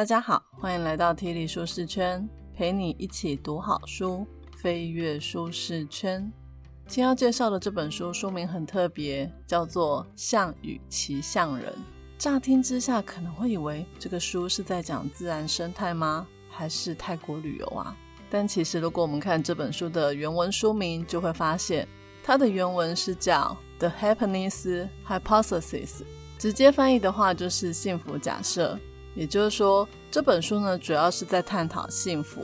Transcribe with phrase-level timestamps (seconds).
[0.00, 4.26] 大家好，欢迎来到 T 力舒适圈，陪你一起读好书，
[4.56, 6.32] 飞跃舒适圈。
[6.86, 11.70] 今天要介绍的这本书书名很特别，叫做《象与骑象人》。
[12.16, 16.26] 乍听之下可能会以为这个书是在讲自然生态吗？
[16.48, 17.94] 还是泰国旅游啊？
[18.30, 21.86] 但其实如果我们看这本书的原文书名，就会发现
[22.24, 25.88] 它的原文是叫《The Happiness Hypothesis》，
[26.38, 28.80] 直接翻译的话就是幸福假设。
[29.14, 32.42] 也就是说，这本书呢主要是在探讨幸福。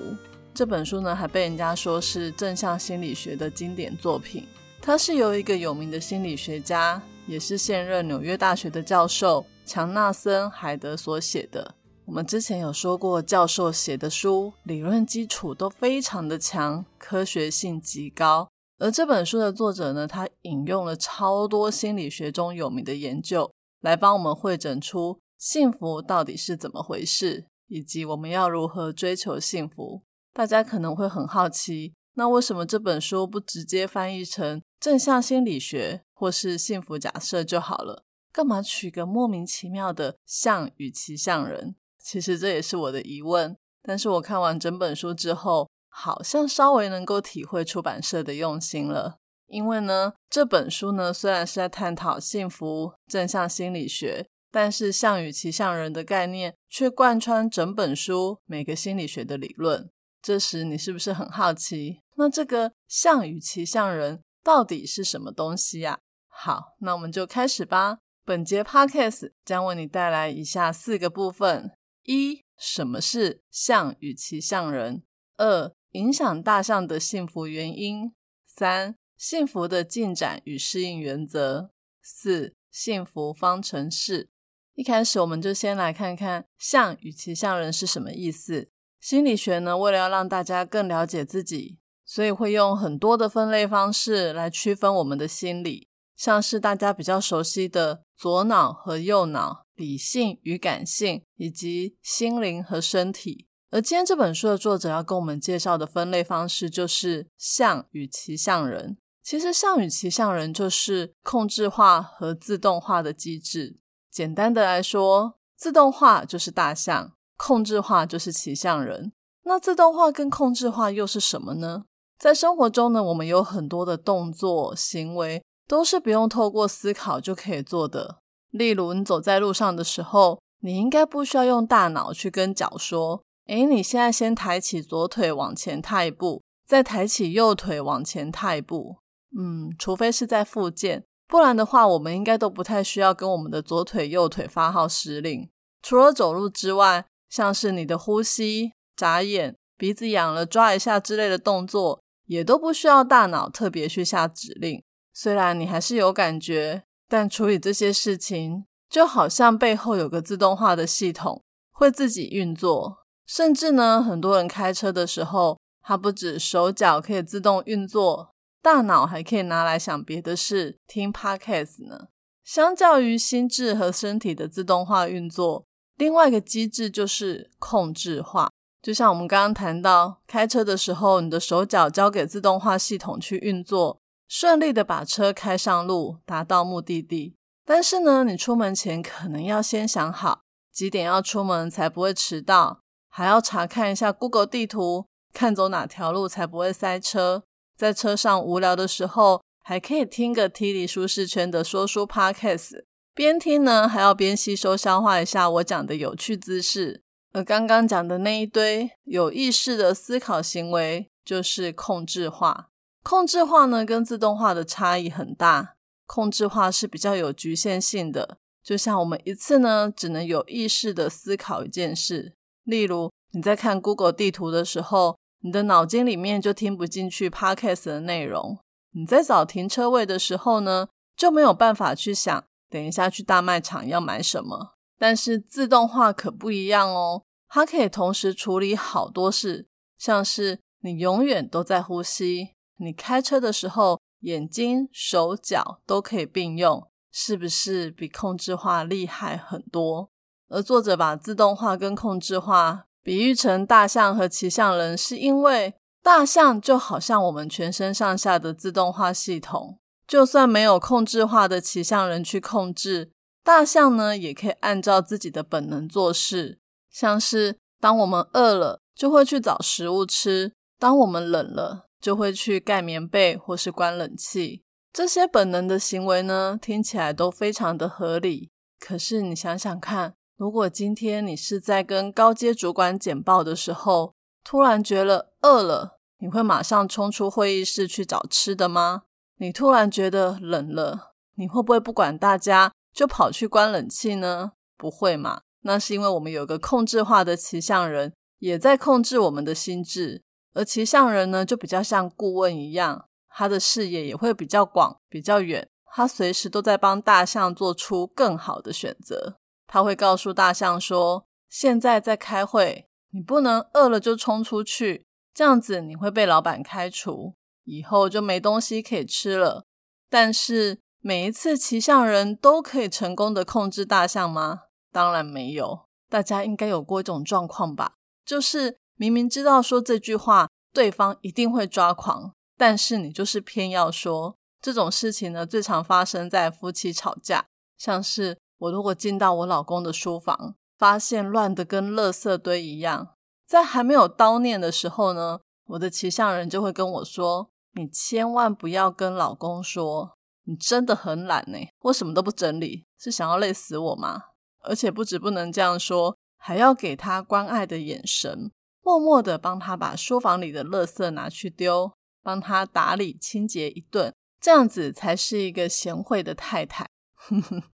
[0.55, 4.47] 这本书呢还被人家说是正向心理学的经典作品。
[4.81, 11.75] 它是由一个有名的心理学家，也是现任纽约大学的教授强纳森·海德所写的。
[12.05, 18.49] 我们之前有说过，教授写的书理论基础都非常的强，科学性极高。
[18.79, 25.19] 而这本书的作者呢，他引用了超多心理学中有名的研究，来帮我们会诊出。
[25.39, 30.03] 幸福到底是怎么回事，以及我们要如何追求幸福？
[30.33, 38.05] 大家可能会很好奇，那为什么这本书不直接翻译成正向心理学或是幸福假设就好了？
[38.33, 41.77] 干嘛取个莫名其妙的象与其象人？
[41.99, 43.57] 其实这也是我的疑问。
[43.83, 49.19] 但是我看完整本书之后，好像稍微能够体会出版社的用心了。
[49.47, 54.27] 因为呢，这本书呢虽然是在探讨幸福正向心理学。
[54.57, 59.91] 但是象与骑象人的概念却贯穿整本书每个心理学的理论。
[60.23, 62.01] 这时你是不是很好奇？
[62.15, 65.99] 那这个象与骑象人到底是什么东西呀？
[66.27, 67.99] 好，那我们就开始吧。
[68.25, 71.73] 本节 podcast 将为你带来以下四个部分：
[72.05, 75.03] 一、什么是象与骑象人；
[75.37, 78.15] 二、影响大象的幸福原因；
[78.47, 81.69] 三、幸福的进展与适应原则；
[82.03, 84.31] 四、幸福方程式。
[84.77, 88.69] 一开始，我们就先来看看“象与其象人”是什么意思。
[89.01, 103.47] 心理学呢，为了要让大家更了解自己，所以会用很多的分类方式来区分我们的心理，像是大家比较熟悉的左脑和右脑、理性与感性，以及心灵和身体。
[103.71, 108.99] 而今天这本书的作者要跟我们介绍的分类方式，就是“象与其象人”。
[109.25, 113.79] 其实，“象与其象人”就是控制化和自动化的机制。
[114.17, 119.13] 简单的来说，自动化就是大象，控制化就是骑象人。
[119.43, 121.85] 那自动化跟控制化又是什么呢？
[122.19, 128.17] 在生活中呢，我们有很多的动作行为都是不用透过思考就可以做的。
[128.53, 138.97] 例如，你走在路上的时候，你应该不需要用大脑去跟脚说：“诶，你现在先抬起左腿往前踏一步，再抬起右腿往前踏一步。”
[139.39, 141.05] 嗯，除非是在附件。
[141.29, 145.49] 不然的话，我们应该都不太需要跟我们的左腿、右腿发号施令。
[145.83, 154.83] 除了走路之外，像是你的呼吸、眨眼、鼻子痒了抓一下之类的动作，也都不需要大脑特别去下指令。
[155.13, 161.43] 虽然你还是有感觉，但处理这些事情，就好像背后有个自动化的系统
[161.73, 162.99] 会自己运作。
[163.27, 168.31] 甚至呢，很多人开车的时候，它不止手脚可以自动运作。
[168.67, 172.09] 大脑还可以拿来想别的事，听 podcast 呢。
[172.43, 178.51] 相较于心智和身体的自动化运作，另外一个机制就是控制化。
[178.83, 187.37] 就像我们刚刚谈到，开车的时候，你的手脚交给自动化系统去运作，顺利的把车开上路，达到目的地。
[187.65, 190.41] 但是呢，你出门前可能要先想好
[190.73, 197.45] 几点要出门才不会迟到，还要查看一下 Google 地图，看走哪条路才不会塞车。
[197.77, 207.03] 在车上无聊的时候，还可以听个 T 离舒适圈的说书 Podcast，边听呢还要边吸收消化一下我讲的有趣姿势。
[207.33, 212.71] 而刚刚讲的那一堆有意识的思考行为，就是控制化。
[213.03, 215.75] 控制化呢跟自动化的差异很大，
[216.07, 222.33] 控制化是比较有局限性的，就像我们一次呢只能有意识的思考一件事，
[222.65, 225.19] 例如你在看 Google 地图的时候。
[225.41, 228.59] 你的脑筋里面就听不进去 podcast 的内容。
[228.93, 234.75] 你在找停车位的时候呢，就没有办法去想等一下去大卖场要买什么。
[234.99, 239.69] 但是自动化可不一样哦，它可以同时处理好多事，
[239.99, 250.09] 像是你永远都在呼吸，你开车的时候眼睛、手脚都可以并用，是不是比控制化厉害很多？
[250.49, 252.87] 而作者把自动化跟控制化。
[253.07, 263.13] 比喻成大象和骑象人，是因为大象就好像我们全身上下的自动化系统，就算没有控制化的骑象人去控制，
[263.45, 266.59] 大象呢也可以按照自己的本能做事。
[266.91, 270.51] 像是当我们饿了，就会去找食物吃；
[270.81, 274.65] 当我们冷了，就会去盖棉被或是关冷气。
[274.93, 278.51] 这些本能的行为呢，听起来都非常的合理。
[278.81, 284.13] 可是你想想看，如果今天你是在跟高阶主管简报的时候，
[284.45, 289.05] 突然觉得饿了，你会马上冲出会议室去找吃的吗？
[289.39, 294.53] 你突然觉得冷了，你会不会不管大家就跑去关冷气呢？
[294.77, 295.41] 不会嘛？
[295.63, 300.23] 那是因为我们有个控制化的骑象人，也在控制我们的心智。
[300.53, 309.39] 而骑象人呢，就比较像顾问一样，他的视野也会比较广、比较远，他随时都在帮大象做出更好的选择。
[309.67, 317.35] 他会告诉大象说：“现在在开会。”你不能饿了就冲出去，这样子你会被老板开除，
[317.65, 319.65] 以后就没东西可以吃了。
[320.11, 324.65] 但是每一次骑象人都可以成功的控制大象吗？
[324.93, 325.87] 当然没有。
[326.11, 327.95] 大家应该有过一种状况吧，
[328.27, 334.37] 就是明明知道说这句话对方一定会抓狂，但是你就是偏要说。
[334.61, 337.47] 这种事情呢，最常发生在夫妻吵架，
[337.79, 340.55] 像是我如果进到我老公的书房。
[340.79, 343.15] 发现乱的跟垃圾堆一样，
[343.47, 354.25] 在还没有叨念的时候呢，我的骑象人就会跟我说：“你千万不要跟老公说，你真的很懒呢，我什么都不整理，是想要累死我吗？
[354.65, 361.91] 而且不止不能这样说，还要给他关爱的眼神，默默的帮他把书房里的垃圾拿去丢，
[362.23, 366.87] 帮他打理清洁一顿，这样子才是一个贤惠的太太。”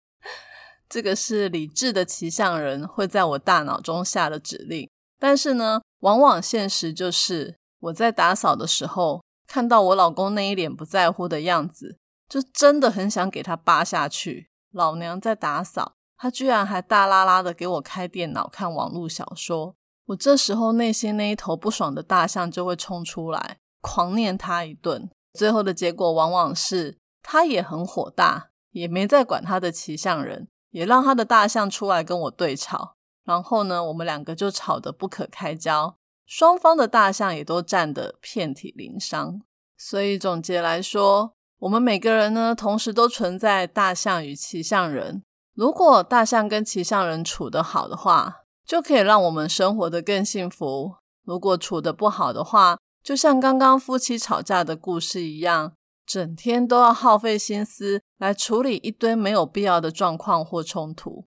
[0.92, 11.96] 这个是理智的骑象人会在我大脑中下的指令，但是呢，往往现实就是我在打扫的时候，看到我老公那一脸不在乎的样子，
[12.28, 14.50] 就真的很想给他扒下去。
[14.70, 19.74] 老娘在打扫，他居然还大拉拉的给我开电脑看网络小说，
[20.08, 25.08] 我这时候内心那一头不爽的大象就会冲出来，狂念他一顿。
[25.32, 30.48] 最后的结果往往是他也很火大，也没再管他的骑象人。
[30.72, 35.96] 也让他的大象出来跟我对吵，然后呢，我们两个就吵得不可开交，
[36.26, 39.40] 双方的大象也都战得遍体鳞伤。
[39.78, 45.22] 所以总结来说，我们每个人呢，同时都存在大象与骑象人。
[45.54, 55.74] 如果大象跟骑象人处得好的话，就可以让我们生活得更幸福；如果处得不好的话，就像刚刚夫妻吵架的故事一样。
[56.06, 61.26] 整天都要耗费心思来处理一堆没有必要的状况或冲突。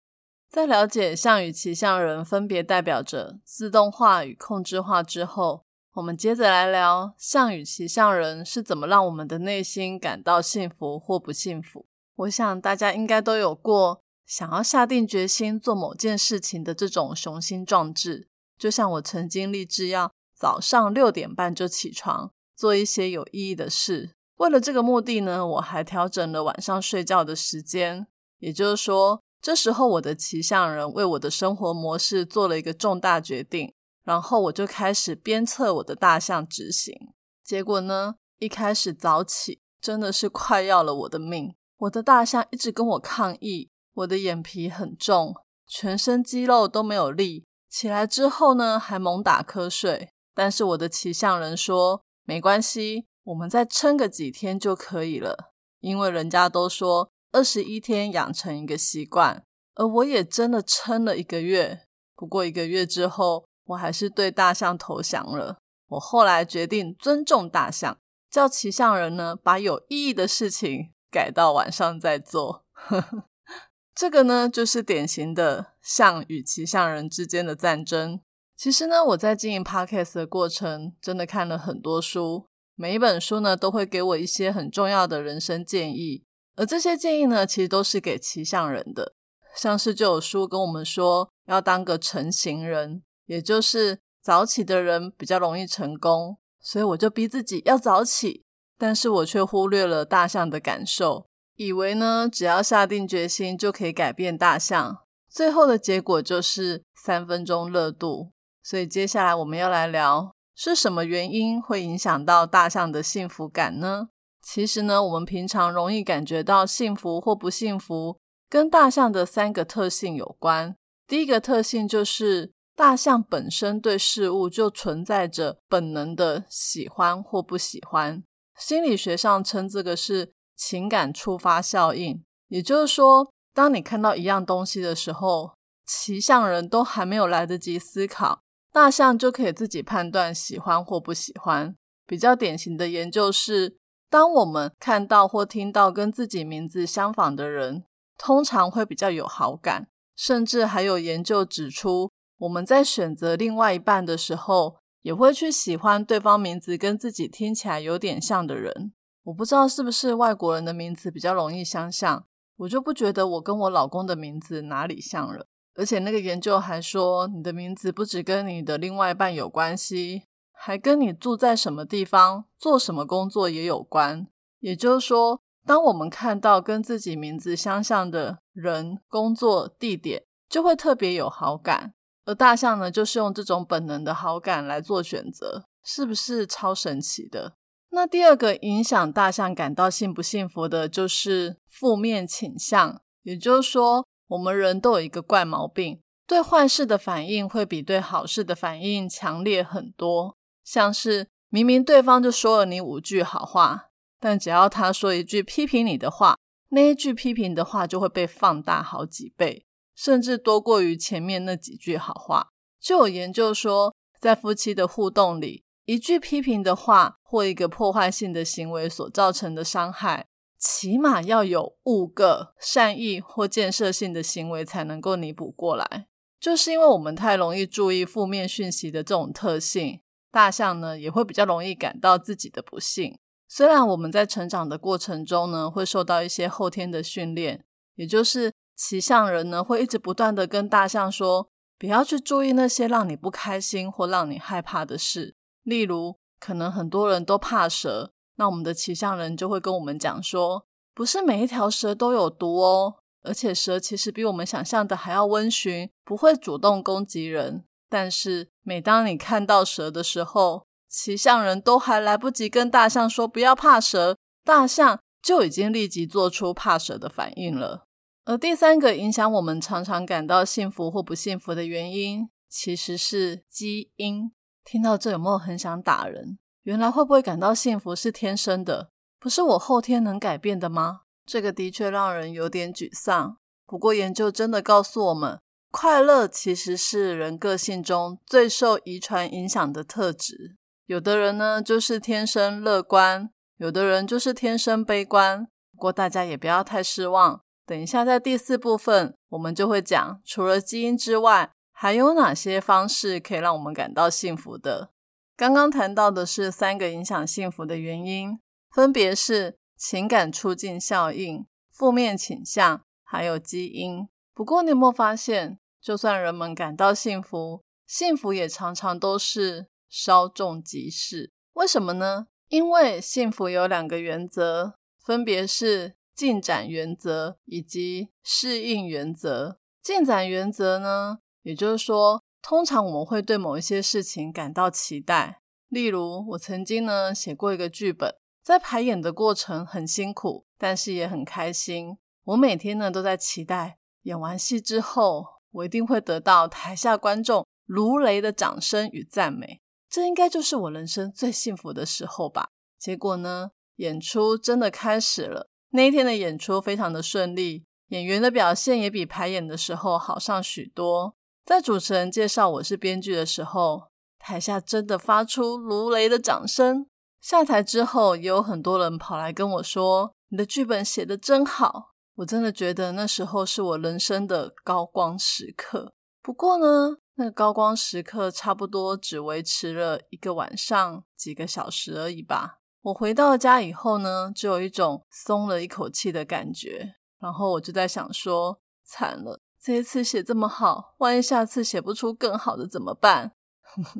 [0.50, 11.86] 在了解象与骑象人分别代表着自动化与控制化之后，我们接着来聊象与骑象人是怎么让我们的内心感到幸福或不幸福。
[12.16, 24.14] 我想大家应该都有过想要下定决心做某件事情的这种雄心壮志，就像我曾经立志要早上六点半就起床，做一些有意义的事。
[24.36, 28.06] 为了这个目的呢，我还调整了晚上睡觉的时间。
[28.38, 33.72] 也就是说，这时候我的骑象人为我的生活模式做了一个重大决定，
[34.04, 36.94] 然后我就开始鞭策我的大象执行。
[37.42, 41.54] 结果呢，一开始早起真的是快要了我的命。
[41.78, 45.34] 我的大象一直跟我抗议，我的眼皮很重，
[45.66, 47.44] 全身肌肉都没有力。
[47.70, 50.10] 起来之后呢，还猛打瞌睡。
[50.34, 53.06] 但是我的骑象人说，没关系。
[53.24, 61.80] 我们再撑个几天就可以了，因为人家都说二十一天养成一个习惯，而我也真的撑了一个月。
[62.14, 65.58] 不过一个月之后，我还是对大象投降了。
[65.88, 67.98] 我后来决定尊重大象，
[68.30, 72.64] 叫骑象人呢把有意义的事情改到晚上再做。
[73.94, 78.20] 这个呢，就是典型的象与骑象人之间的战争。
[78.56, 82.48] 其实呢，我在经营 podcast 的过程，真的看了很多书。
[82.76, 86.24] 每一本书呢，都会给我一些很重要的人生建议，
[86.56, 89.14] 而这些建议呢，其实都是给骑象人的。
[89.54, 98.42] 像是就有书跟我们说，要当个成型人，也就是早起的人比较容易成功，所以我就逼自己要早起，
[98.76, 104.98] 但是我却忽略了大象的感受，以为呢，只要下定决心就可以改变大象，
[105.30, 108.32] 最后的结果就是三分钟热度。
[108.64, 110.34] 所以接下来我们要来聊。
[110.54, 114.08] 是什么原因会影响到大象的幸福感呢？
[114.40, 118.18] 其实呢，我们平常容易感觉到幸福或不幸福，
[118.48, 120.76] 跟大象的三个特性有关。
[121.06, 128.22] 第一个特性就是大象本身对事物就存在着本能的喜欢或不喜欢，
[128.58, 132.22] 心理学上称这个是情感触发效应。
[132.48, 135.54] 也就是说，当你看到一样东西的时候，
[135.86, 138.40] 骑象人都还没有来得及思考，
[138.74, 141.76] 大象就可以自己判断喜欢或不喜欢。
[142.08, 143.76] 比较典型的研究是，
[144.10, 147.84] 当我们看到或听到跟自己名字相仿的人，
[148.18, 149.86] 通常会比较有好感。
[150.16, 158.92] 甚至还有研究指出，我们在选择另外一半的时候，也会去喜欢对方名字跟自己听起来有点像的人。
[159.22, 162.26] 我不知道是不是外国人的名字比较容易相像，
[162.56, 165.46] 我就不觉得我跟我老公的名字哪里像了。
[165.76, 170.24] 而且那个研究还说，你的名字不只跟你的另外一半有关系。
[170.56, 174.26] 还跟你住在什么地方、做什么工作也有关。
[174.60, 181.92] 也就是说，当我们看到跟自己名字相像的人、工作地点，就会特别有好感。
[182.24, 187.56] 而大象呢，就是用这种本能的好感来做选择，是不是超神奇的？
[187.90, 193.02] 那第二个影响大象感到幸不幸福的，就是负面倾向。
[193.22, 200.36] 也就是说，我们人都有一个怪毛病，对坏事的反应会比对好事的反应强烈很多。
[200.64, 206.36] 像是明明对方就说了你五句好话，但只要他说一句批评你的话，
[206.70, 209.64] 那一句批评的话就会被放大好几倍，
[209.94, 212.48] 甚至多过于前面那几句好话。
[212.80, 220.26] 就有研究说，在夫妻的互动里，一句批评的话或一个破坏性的行为所造成的伤害，
[220.66, 226.06] 起码要有五个善意或建设性的行为才能够弥补过来。
[226.40, 230.00] 就是因为我们太容易注意负面讯息的这种特性。
[230.30, 233.18] 大象呢也会比较容易感到自己的不幸。
[233.46, 237.66] 虽然我们在成长的过程中呢，会受到一些后天的训练，
[237.96, 245.36] 也就是骑象人呢会一直不断的跟大象说，不要去注意那些让你不开心或让你害怕的事。
[245.62, 257.64] 例如，可能很多人都怕蛇，那我们的骑象人就会跟我们讲说，不是每一条蛇都有毒哦，而且蛇其实比我们想象的还要温驯，不会主动攻击人。
[257.88, 267.86] 但是，每当你看到蛇的时候，骑象人都还来不及跟大象说不要怕蛇，大象就已经立即做出怕蛇的反应了。
[268.24, 274.32] 而第三个影响我们常常感到幸福或不幸福的原因，其实是基因。
[274.64, 276.38] 听到这有没有很想打人？
[276.64, 281.02] 原来会不会感到幸福是天生的，不是我后天能改变的吗？
[281.24, 283.36] 这个的确让人有点沮丧。
[283.66, 285.40] 不过研究真的告诉我们。
[285.70, 290.56] 快乐其实是人个性中最受遗传影响的特质。
[290.86, 295.48] 有的人呢，就是天生乐观；有的人就是天生悲观。
[295.72, 297.40] 不过大家也不要太失望。
[297.66, 304.90] 等一下，在第四部分，我们就会讲，除了基因之外，还有哪些方式可以让我们感到幸福的。
[305.36, 308.38] 刚刚谈到的是三个影响幸福的原因，
[308.70, 314.08] 分别是情感促进效应、负面倾向，还有基因。
[314.32, 315.58] 不过，你有没有发现？
[315.80, 321.32] 就算人们感到幸福，幸福也常常都是稍纵即逝。
[321.54, 322.28] 为什么呢？
[322.48, 329.58] 因为幸福有两个原则，分别是进展原则以及适应原则。
[329.82, 335.40] 进展原则呢，也就是说，通常我们会对某一些事情感到期待。
[335.68, 341.96] 例如，我曾经呢写过一个剧本，在排演的过程很辛苦，但是也很开心。
[342.24, 345.24] 我每天呢都在期待演完戏之后。
[345.52, 352.48] 我一定会得到台下观众如雷的掌声与赞美，这应该就是我人生最幸福的时候吧。
[352.76, 355.48] 结果呢，演出真的开始了。
[355.70, 361.14] 那一天的演出非常的顺利，演员的表现也比排演的时候好上许多。
[361.44, 366.86] 在主持人介绍我是编剧的时候，台下真的发出如雷的掌声。
[367.20, 375.92] 下台之后，也有很多人跑来跟我说：“你的剧本写得真好。”我真的觉得那时候是我人生的高光时刻。
[376.22, 382.60] 不过呢，那个高光时刻差不多只维持了一个晚上、几个小时而已吧。
[382.80, 386.94] 我回到家以后呢，就有一种松了一口气的感觉。
[387.20, 393.32] 然后我就在想说，惨了，这一次写这么好，万一下次写不出更好的怎么办？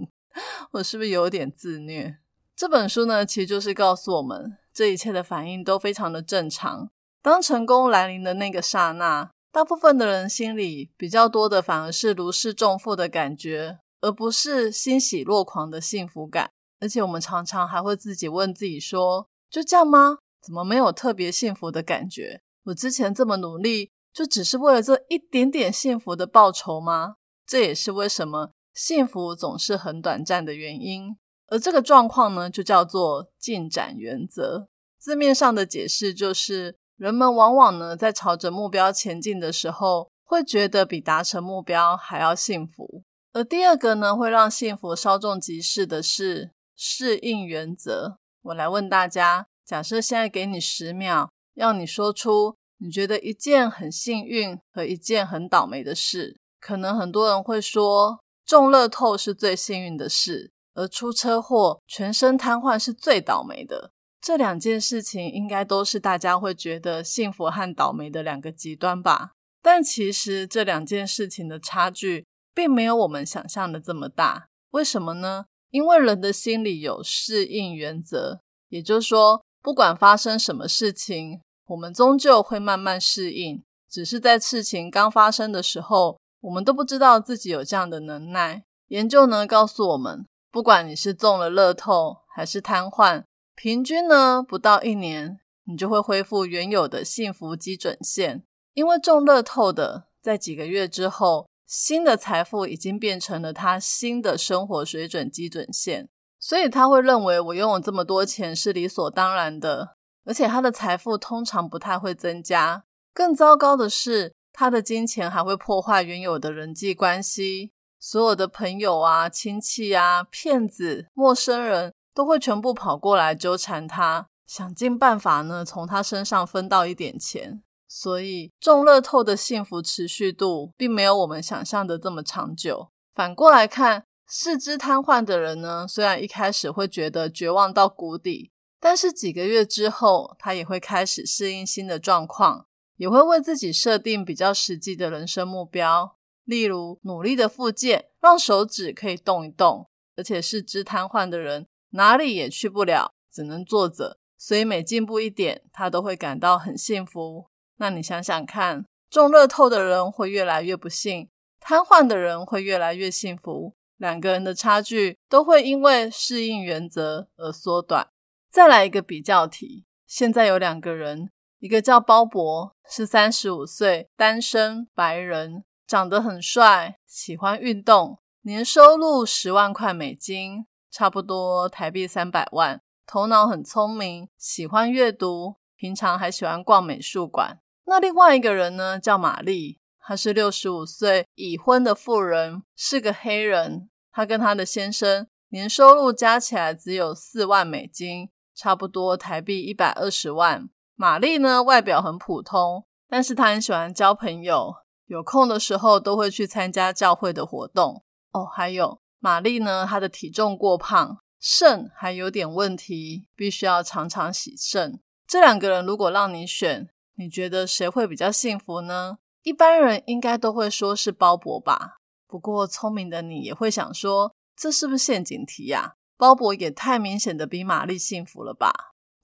[0.73, 2.18] 我是不是有点自虐？
[2.54, 6.90] 这本书呢，其实就是告诉我们，这一切的反应都非常的正常。
[7.23, 16.50] 当成功来临的那个刹那，大部分的人心里比较多的反而是如释重负的感觉，而不是欣喜若狂的幸福感。
[16.80, 20.18] 而且我们常常还会自己问自己说：“就这样吗？
[20.42, 22.42] 怎么没有特别幸福的感觉？
[22.64, 27.16] 我之前这么努力，就只是为了这一点点幸福的报酬吗？”
[27.47, 31.16] 这也是为什么幸福总是很短暂的原因。
[31.49, 34.68] 而这个状况呢，就叫做进展原则。
[34.99, 36.76] 字面上的解释就是。
[36.97, 43.02] 人们往往呢，在朝着目标前进的时候，会觉得比达成目标还要幸福。
[43.33, 48.18] 而第二个呢，会让幸福稍纵即逝的是适应原则。
[48.42, 63.93] 我来问大家：假设现在给你十秒，要你说出你觉得一件很幸运和一件很倒霉的事，可能很多人会说中乐透是最幸运的事，而出车祸、全身瘫痪是最倒霉的。
[64.21, 69.33] 这两件事情应该都是大家会觉得幸福和倒霉的两个极端吧？
[69.62, 74.47] 但其实这两件事情的差距并没有我们想象的这么大。
[74.71, 75.45] 为什么呢？
[75.71, 83.62] 因为人的心里有适应原则，也就是说，不管发生什么事情，我们终究会慢慢适应。
[83.90, 88.64] 只是在事情刚发生的时候，我们都不知道自己有这样的能耐。
[88.88, 93.25] 研究呢告诉我们，不管你是中了乐透还是瘫痪。
[93.54, 98.42] 平均呢，不到一年，你就会恢复原有的幸福基准线。
[98.73, 106.09] 因为中乐透的，在几个月之后，新的财富已经变成了他新的生活水准基准线，
[106.40, 109.97] 所以他会认为我拥有这么多钱是理所当然的。
[110.25, 112.85] 而且他的财富通常不太会增加。
[113.12, 121.93] 更糟糕的是，他的金钱还会破坏原有的人际关系，所有的朋友啊、亲戚啊、骗子、陌生人。
[122.16, 127.61] 都会全部跑过来纠缠他，想尽办法呢从他身上分到一点钱。
[127.88, 132.90] 所以中乐透的幸福持续度并没有我们想象的这么长久。
[133.16, 138.52] 反过来看，四肢瘫痪的人呢，虽然一开始会觉得绝望到谷底，
[138.84, 149.88] 但是几个月之后，他也会开始适应新的状况，也会为自己设定比较实际的人生目标，例如努力的复健，让手指可以动一动。
[150.16, 151.66] 而且四肢瘫痪的人。
[151.92, 154.18] 哪里也去不了，只能坐着。
[154.36, 157.46] 所以每进步一点，他都会感到很幸福。
[157.76, 163.74] 那你想想看，中乐透的人会越来越不幸，瘫痪的人会越来越幸福。
[163.96, 168.08] 两个人的差距都会因为适应原则而缩短。
[168.54, 180.67] 再来一个比较题：现在有两个人，一个叫鲍勃，是三十五岁，单身，白人，长得很帅，喜欢运动，年收入十万块美金。
[180.88, 187.58] 差不多台币三百万，头脑很聪明，喜欢阅读，平常还喜欢逛美术馆。
[187.86, 193.90] 那另外一个人呢，叫玛丽，她是六十五岁已婚的妇人，是个黑人。
[194.12, 200.69] 她跟她的先生年收入加起来只有四万美金，差不多台币一百二十万。
[200.95, 204.75] 玛丽呢，外表很普通，但是她很喜欢交朋友，
[205.06, 208.04] 有空的时候都会去参加教会的活动。
[208.32, 209.00] 哦，还有。
[209.19, 209.86] 玛丽呢？
[209.88, 215.00] 她的体重过胖，肾还有点问题，必须要常常洗肾。
[215.26, 219.17] 这两个人如果让你选，你觉得谁会比较幸福呢？
[219.43, 221.97] 一般人应该都会说是鲍勃吧。
[222.26, 225.95] 不过聪明的你也会想说，这是不是陷阱题呀？
[226.16, 228.72] 鲍勃也太明显的比玛丽幸福了吧？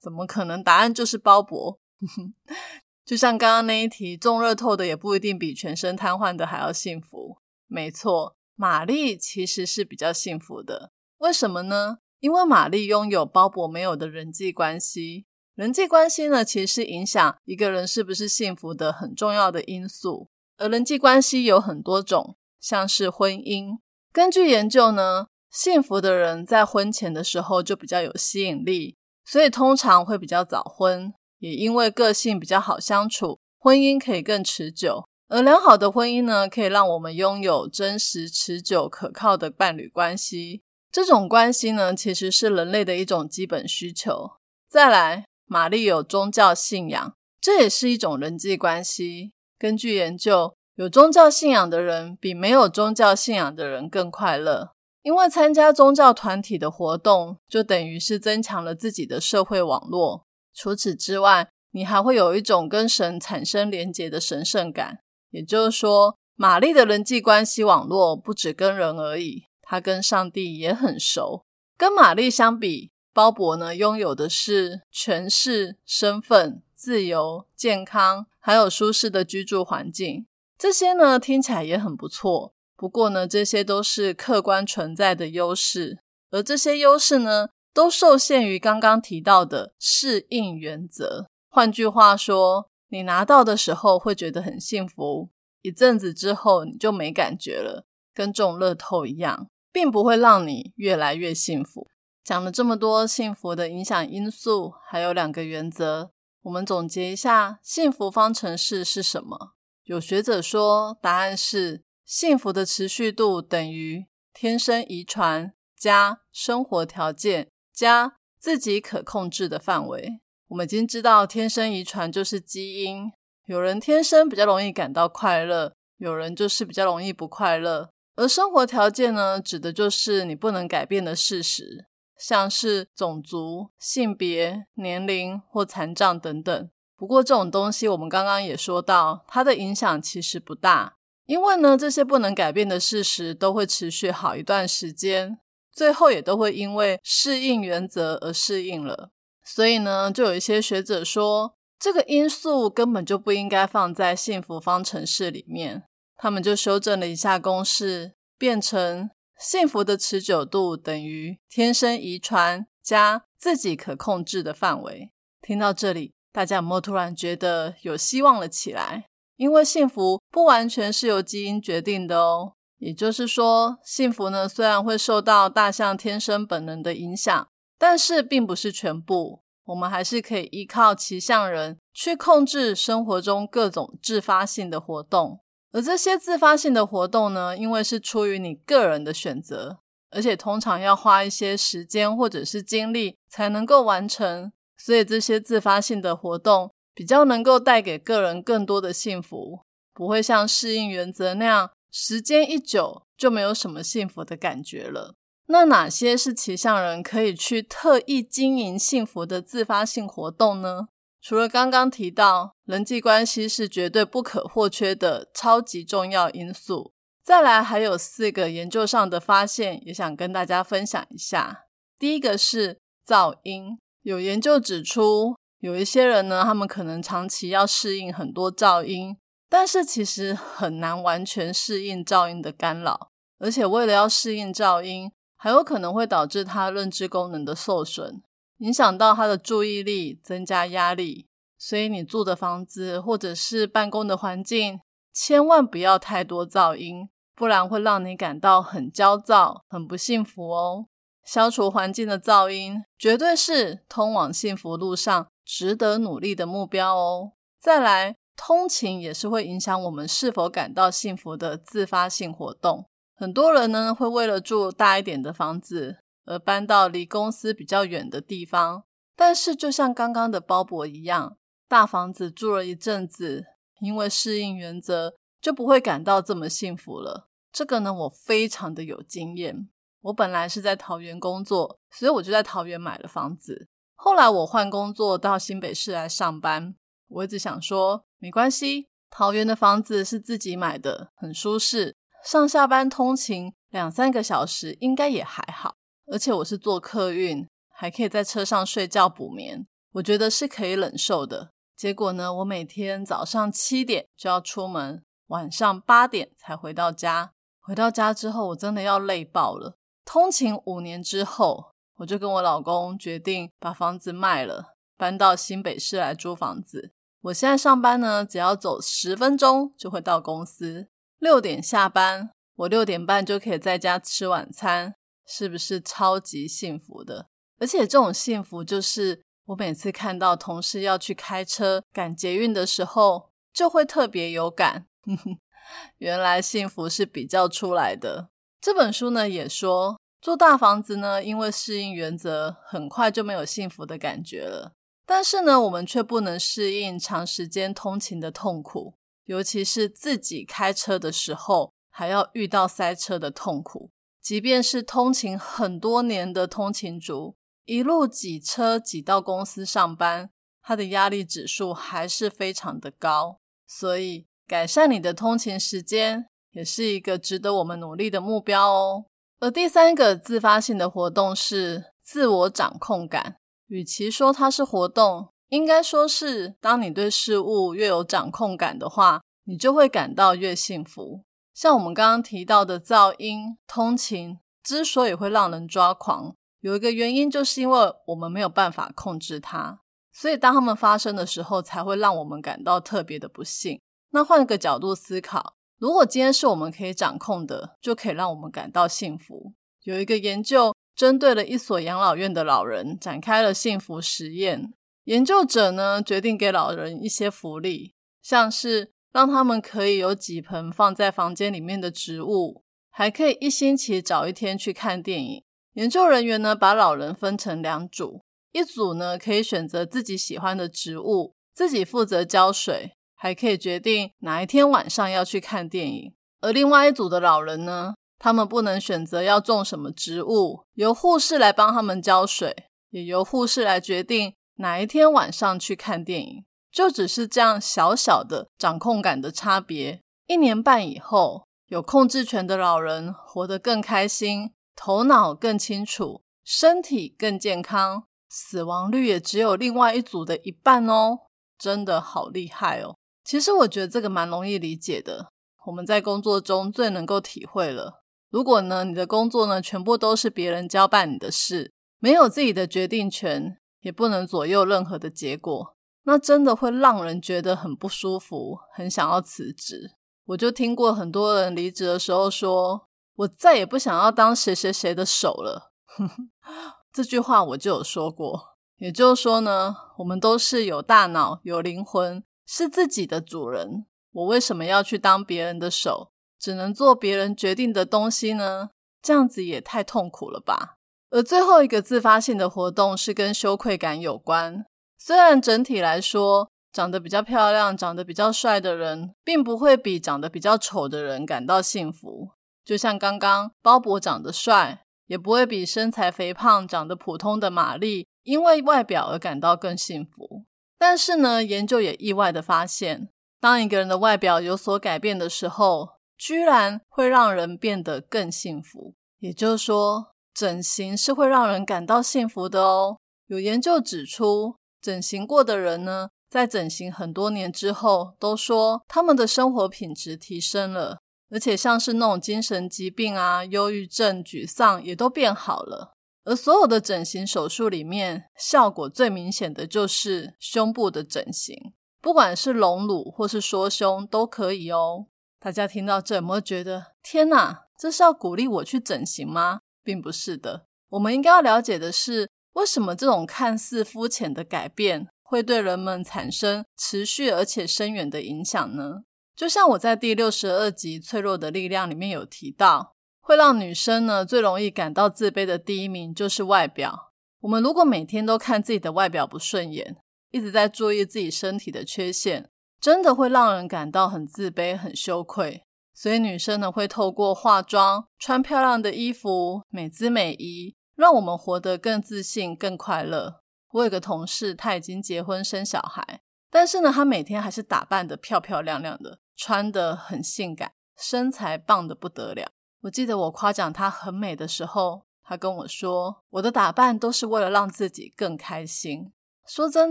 [0.00, 0.62] 怎么可能？
[0.62, 1.78] 答案就是鲍勃。
[3.04, 7.38] 就像刚刚那一题，中热透的也不一定比全身瘫痪的还要幸福。
[7.66, 8.36] 没错。
[8.54, 11.96] 玛丽其实是比较幸福的，为什么呢？
[12.18, 15.24] 因为玛丽拥有鲍勃没有的人际关系。
[15.54, 20.28] 人际关系呢，其实是影响一个人是不是幸福的很重要的因素。
[20.58, 23.78] 而人际关系有很多种，像是婚姻。
[24.12, 31.12] 根据研究呢，幸福的人在婚前的时候就比较有吸引力，所以通常会比较早婚。
[31.38, 35.04] 也因为个性比较好相处，婚姻可以更持久。
[35.28, 40.62] 而良好的婚姻呢，可以让我们拥有真实、持久、可靠的伴侣关系。
[40.92, 44.32] 这种关系呢，其实是人类的一种基本需求。
[44.68, 49.32] 再来，玛丽有宗教信仰，这也是一种人际关系。
[49.58, 60.26] 根据研究，有宗教信仰的人比没有宗教信仰的人更快乐，因为参加宗教团体的活动，就等于是增强了自己的社会网络。
[60.52, 64.98] 除此之外，你还会有一种跟神产生连结的神圣感。
[65.30, 71.44] 也就是说，玛丽的人际关系网络不只跟人而已，她跟上帝也很熟。
[71.78, 80.26] 跟玛丽相比，鲍勃呢拥有的是权势、身份、自由、健康，还有舒适的居住环境。
[80.58, 82.52] 这些呢听起来也很不错。
[82.80, 85.98] 不过呢，这些都是客观存在的优势，
[86.30, 91.28] 而这些优势呢，都受限于刚刚提到的适应原则。
[91.50, 92.70] 换句话说。
[92.92, 95.30] 你拿到的时候会觉得很幸福，
[95.62, 101.86] 一阵子之后你就没感觉了，跟中乐透一样，并不会让你越来越幸福。
[102.24, 106.10] 讲了这么多幸福的影响因素，还有两个原则，
[106.42, 109.52] 我们总结一下，幸福方程式是什么？
[109.84, 120.18] 有学者说，答案是幸福的持续度等于天生遗传加生活条件加自己可控制的范围。
[120.48, 123.12] 我们已经知道，天生遗传就是基因，
[123.46, 127.90] 有人天生比较容易感到快乐，有人就是比较容易不快乐。
[128.16, 131.86] 而生活条件呢，指的就是你不能改变的事实，
[132.18, 136.70] 像是种族、性别、年龄或残障等等。
[136.96, 140.96] 不过这种东西，我们刚刚也说到，它的影响其实不大，
[141.30, 145.38] 因为呢，这些不能改变的事实都会持续好一段时间，
[145.72, 149.12] 最后也都会因为适应原则而适应了。
[149.44, 155.84] 所以呢，就有一些学者说，这个因素根本就不应该放在幸福方程式里面。
[156.16, 165.12] 他们就修正了一下公式，变成幸福的持久度等于天生遗传加自己可控制的范围。
[165.40, 169.09] 听到这里，大家有没有突然觉得有希望了起来？
[169.40, 172.52] 因为幸福不完全是由基因决定的哦。
[172.76, 177.48] 也就是说，幸福呢虽然会受到大象天生本能的影响，
[177.78, 179.40] 但是并不是全部。
[179.64, 185.40] 我们还是可以依靠骑象人去控制生活中各种自发性的活动。
[185.72, 189.78] 而这些自发性的活动呢，因为是出于你个人的选择，
[190.10, 199.60] 而且通常要花一些时间或者是精力才能够完成，所以这些自发性的活动比较能够带给个人更多的幸福，
[199.92, 205.14] 不会像适应原则那样，时间一久就没有什么幸福的感觉了。
[205.46, 210.86] 那哪些是骑象人可以去特意经营幸福的自发性活动呢？
[211.20, 221.64] 除了刚刚提到人际关系是绝对不可或缺的超级重要因素，再来还有四个研究上的发现，也想跟大家分享一下。
[221.98, 229.16] 第一个是噪音，有研究指出，有一些人呢，他们可能长期要适应很多噪音，
[229.48, 238.22] 但是其实很难完全适应噪音的干扰，而且为了要适应噪音，还有可能会导致他认知功能的受损。
[238.58, 241.26] 影响到他的注意力，增加压力，
[241.58, 244.80] 所以你住的房子或者是办公的环境，
[245.12, 250.86] 千万不要太多噪音，不然会让你感到很焦躁、很不幸福哦。
[251.24, 257.32] 消除环境的噪音，绝对是通往幸福路上值得努力的目标哦。
[257.58, 262.86] 再来，通勤也是会影响我们是否感到幸福的自发性活动。
[263.16, 265.98] 很多人呢，会为了住大一点的房子。
[266.26, 268.84] 而搬到离公司比较远的地方，
[269.16, 271.36] 但是就像刚刚的包伯一样，
[271.66, 273.46] 大房子住了一阵子，
[273.80, 277.26] 因为适应原则，就不会感到这么幸福了。
[277.50, 279.68] 这个呢，我非常的有经验。
[280.02, 283.66] 我本来是在桃园工作，所以我就在桃园买了房子。
[284.02, 286.74] 后来我换工作到新北市来上班，
[287.06, 295.74] 我一直想说，没关系，桃园的房子是自己买的，很舒适，上下班通勤两三个小时应该也还好。
[296.10, 301.50] 而且我是坐客运，还可以在车上睡觉补眠，我觉得是可以忍受的。
[301.76, 307.32] 结果呢，我每天早上七点就要出门，晚上八点才回到家。
[307.60, 309.76] 回到家之后，我真的要累爆了。
[310.06, 316.92] 通勤五年之后，我就跟我老公决定把房子卖了，搬到新北市来租房子。
[317.20, 324.94] 我现在上班呢，只要走十分钟就会到公司，六点下班，我六点半就可以在家吃晚餐。
[325.26, 327.28] 是不是超级幸福的？
[327.60, 334.86] 而且这种幸福，就是我每次看到同事要去开车赶捷运的时候，就会特别有感。
[335.98, 338.30] 原来幸福是比较出来的。
[338.60, 344.72] 这本书呢也说，住大房子呢，因为适应原则，很快就没有幸福的感觉了。
[345.06, 353.90] 但是呢，我们却不能适应长时间通勤的痛苦，尤其是自己开车的时候，还要遇到塞车的痛苦。
[354.20, 360.30] 即便是通勤很多年的通勤族，一路挤车挤到公司上班，
[360.60, 363.38] 他的压力指数还是非常的高。
[363.66, 369.06] 所以，改善你的通勤时间也是一个值得我们努力的目标哦。
[369.40, 373.36] 而第三个自发性的活动是自我掌控感。
[373.68, 381.24] 与其说它是活动，应该说是当你对事物越有掌控感的话，你就会感到越幸福。
[381.54, 389.80] 像我们刚刚提到的噪音、通勤，之所以会让人抓狂，有一个原因，就是因为我们没有办法控制它，
[390.12, 393.80] 所以当它们发生的时候，才会让我们感到特别的不幸。
[394.10, 399.54] 那换个角度思考，如果今天是我们可以掌控的，就可以让我们感到幸福。
[399.84, 404.74] 有一个研究针对了一所养老院的老人，展开了幸福实验。
[405.04, 415.42] 研究者呢决定给老人一些福利，像是让他们可以有几盆放在房间里面的植物，还可以一星期找一天去看电影。
[415.72, 426.14] 研究人员呢，把老人分成两组，一组呢可以选择自己喜欢的植物，自己负责浇水，还可以决定哪一天晚上要去看电影。
[426.40, 436.46] 而另外一组的老人呢，他们不能选择要种什么植物，由护士来帮他们浇水，也由护士来决定哪一天晚上去看电影。
[436.72, 440.00] 就只是这样小小的掌控感的差别。
[440.26, 444.52] 一年半以后，有控制权的老人活得更开心。
[444.74, 451.18] 头脑更清楚，身体更健康，死亡率也只有另外一组的一半哦，
[451.58, 452.96] 真的好厉害哦！
[453.30, 455.30] 其实我觉得这个蛮容易理解的，
[455.66, 458.02] 我们在工作中最能够体会了。
[458.28, 469.92] 如果呢，你的工作呢全部都是别人交办你的事，没有自己的决定权，也不能左右任何的结果，那真的会让人觉得很不舒服，很想要辞职。
[470.24, 472.88] 我就听过很多人离职的时候说。
[473.14, 475.70] 我再也不想要当谁谁谁的手了。
[476.90, 483.86] 这句话我就有说过，也就是说呢，我们都是有大脑、有灵魂，是自己的主人。
[484.10, 488.70] 我为什么要去当别人的手，只能做别人决定的东西呢？
[489.00, 490.74] 这样子也太痛苦了吧。
[491.10, 494.64] 而最后一个自发性的活动是跟羞愧感有关。
[494.98, 502.30] 虽然整体来说，长得比较漂亮、长得比较帅的人，并不会比长得比较丑的人感到幸福。
[502.64, 510.46] 就像刚刚鲍勃长得帅，也不会比身材肥胖、长得普通的玛丽因为外表而感到更幸福。
[510.80, 518.94] 但是呢，研究也意外的发现，当一个人的外表有所改变的时候，居然会让人变得更幸福。
[519.18, 522.96] 也就是说，整形是会让人感到幸福的哦。
[523.26, 531.00] 有研究指出，整形过的人呢，在整形很多年之后，都说他们的生活品质提升了。
[531.30, 535.92] 而且像是那种精神疾病啊、忧郁症、沮丧也都变好了。
[536.24, 545.06] 而所有的整形手术里面，效果最明显的就是胸部的整形，不管是隆乳或是缩胸都可以哦。
[545.38, 547.62] 大家听到这有没有觉得天哪？
[547.78, 549.60] 这是要鼓励我去整形吗？
[549.82, 550.66] 并不是的。
[550.90, 559.04] 我们应该要了解的是，为什么这种看似肤浅的改变会对人们产生持续而且深远的影响呢？
[559.34, 562.94] 就像我在第六十二集《脆弱的力量》里面有提到，
[563.30, 567.12] 会让女生呢最容易感到自卑的第一名就是外表。
[567.42, 569.98] 我们如果每天都看自己的外表不顺眼，
[570.32, 575.62] 一直在注意自己身体的缺陷，真的会让人感到很自卑、很羞愧。
[575.94, 583.42] 所以女生呢会透过化妆、穿漂亮的衣服、美姿美仪，让我们活得更自信、更快乐。
[583.74, 589.20] 我有个同事，她已经结婚生小孩，但是呢，她每天还是打扮的漂漂亮亮的。
[589.36, 592.50] 穿的很性感，身材棒的不得了。
[592.82, 599.12] 我记得我夸奖她很美的时候，她跟我说：“我的打扮都是为了让自己更开心。”
[599.46, 599.90] 说真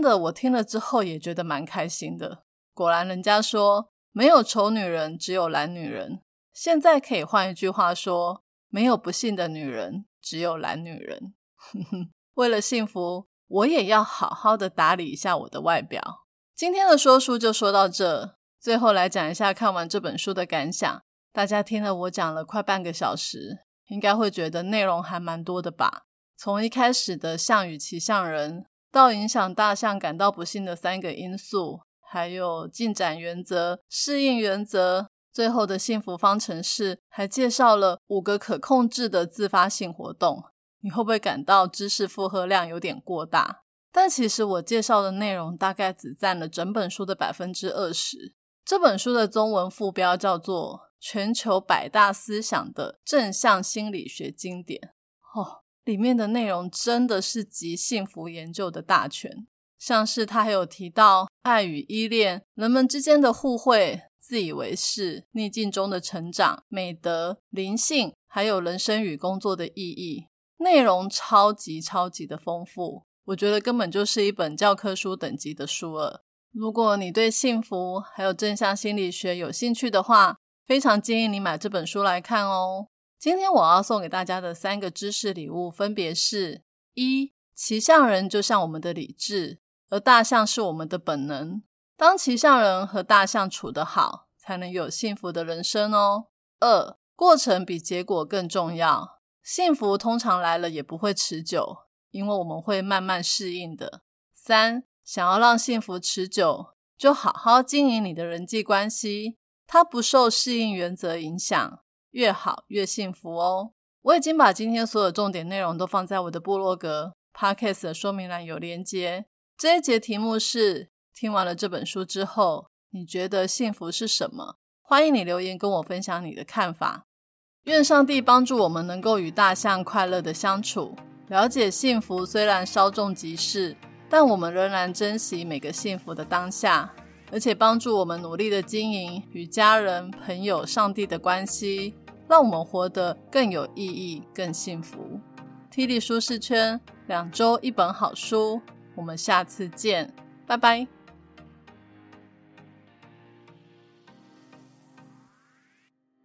[0.00, 2.44] 的，我听了之后也觉得蛮开心的。
[2.72, 6.22] 果然，人家说没有丑女人，只有懒女人。
[6.52, 11.34] 现在可以换一句话说：没有不幸的女人，只有懒女人。
[12.34, 16.26] 为了幸福，我也要好好的打理一下我的外表。
[16.54, 18.36] 今天的说书就说到这。
[18.58, 21.02] 最后来讲一下看完这本书的感想。
[21.32, 26.02] 大家听了我讲了快半个小时，应该会觉得内容还蛮多的吧？
[26.36, 40.42] 从一开始的象与骑象人，到影响大象感到不幸的三个因素，还有进展原则、适应原则，最后的幸福方程式，还介绍了五个可控制的自发性活动。
[40.80, 43.62] 你会不会感到知识负荷量有点过大？
[43.92, 48.34] 但其实我介绍的内容大概只占了整本书的百分之二十。
[48.64, 54.92] 这本书的中文副标叫做《全球百大思想的正向心理学经典》
[55.40, 59.46] 哦，里面的内容真的是集幸福研究的大全。
[59.78, 70.26] 像是他还有提到爱与依恋、人们之间的互惠、自以为是、逆境中的成长、美德、灵性，还有人生与工作的意义，
[70.58, 73.04] 内容超级超级的丰富。
[73.24, 76.24] 我觉得根本就是一本教科书等级的书了。
[76.52, 80.36] 如果你对幸福还有正向心理学有兴趣的话，
[80.70, 82.86] 非常建议你买这本书来看哦。
[83.18, 86.62] 今天我要送给大家的三个知识礼物，分别是：
[86.94, 91.60] 一、骑象人就像我们的理智，而大象是我们的本能。
[91.96, 96.26] 当骑象人和大象处得好，才能有幸福的人生哦。
[96.60, 99.18] 二、过程比结果更重要。
[99.42, 101.78] 幸福通常来了也不会持久，
[102.12, 104.02] 因为我们会慢慢适应的。
[104.32, 104.84] 三。
[105.04, 109.36] 想要让幸福持久，就好好经营你的人际关系，
[109.72, 111.78] 它不受适应原则影响，
[112.10, 113.70] 越好越幸福哦。
[114.02, 119.26] 我已经把今天所有重点内容都放在我的部落格 Podcast 的说明栏有连接。
[119.56, 124.56] 这一节题目是：听完了这本书之后，你觉得幸福是什么？
[124.82, 127.04] 欢迎你留言跟我分享你的看法。
[127.66, 130.96] 愿上帝帮助我们能够与大象快乐的相处，
[131.28, 133.76] 了解幸福虽然稍纵即逝，
[134.08, 136.92] 但我们仍然珍惜每个幸福的当下，
[137.30, 141.94] 而且帮助我们努力的经营与家人、朋友、上帝的关系，
[142.28, 145.20] 让我们活得更有意义、更幸福。
[145.70, 148.60] T 力舒适圈，两周一本好书，
[148.96, 150.12] 我们下次见，
[150.46, 150.99] 拜拜。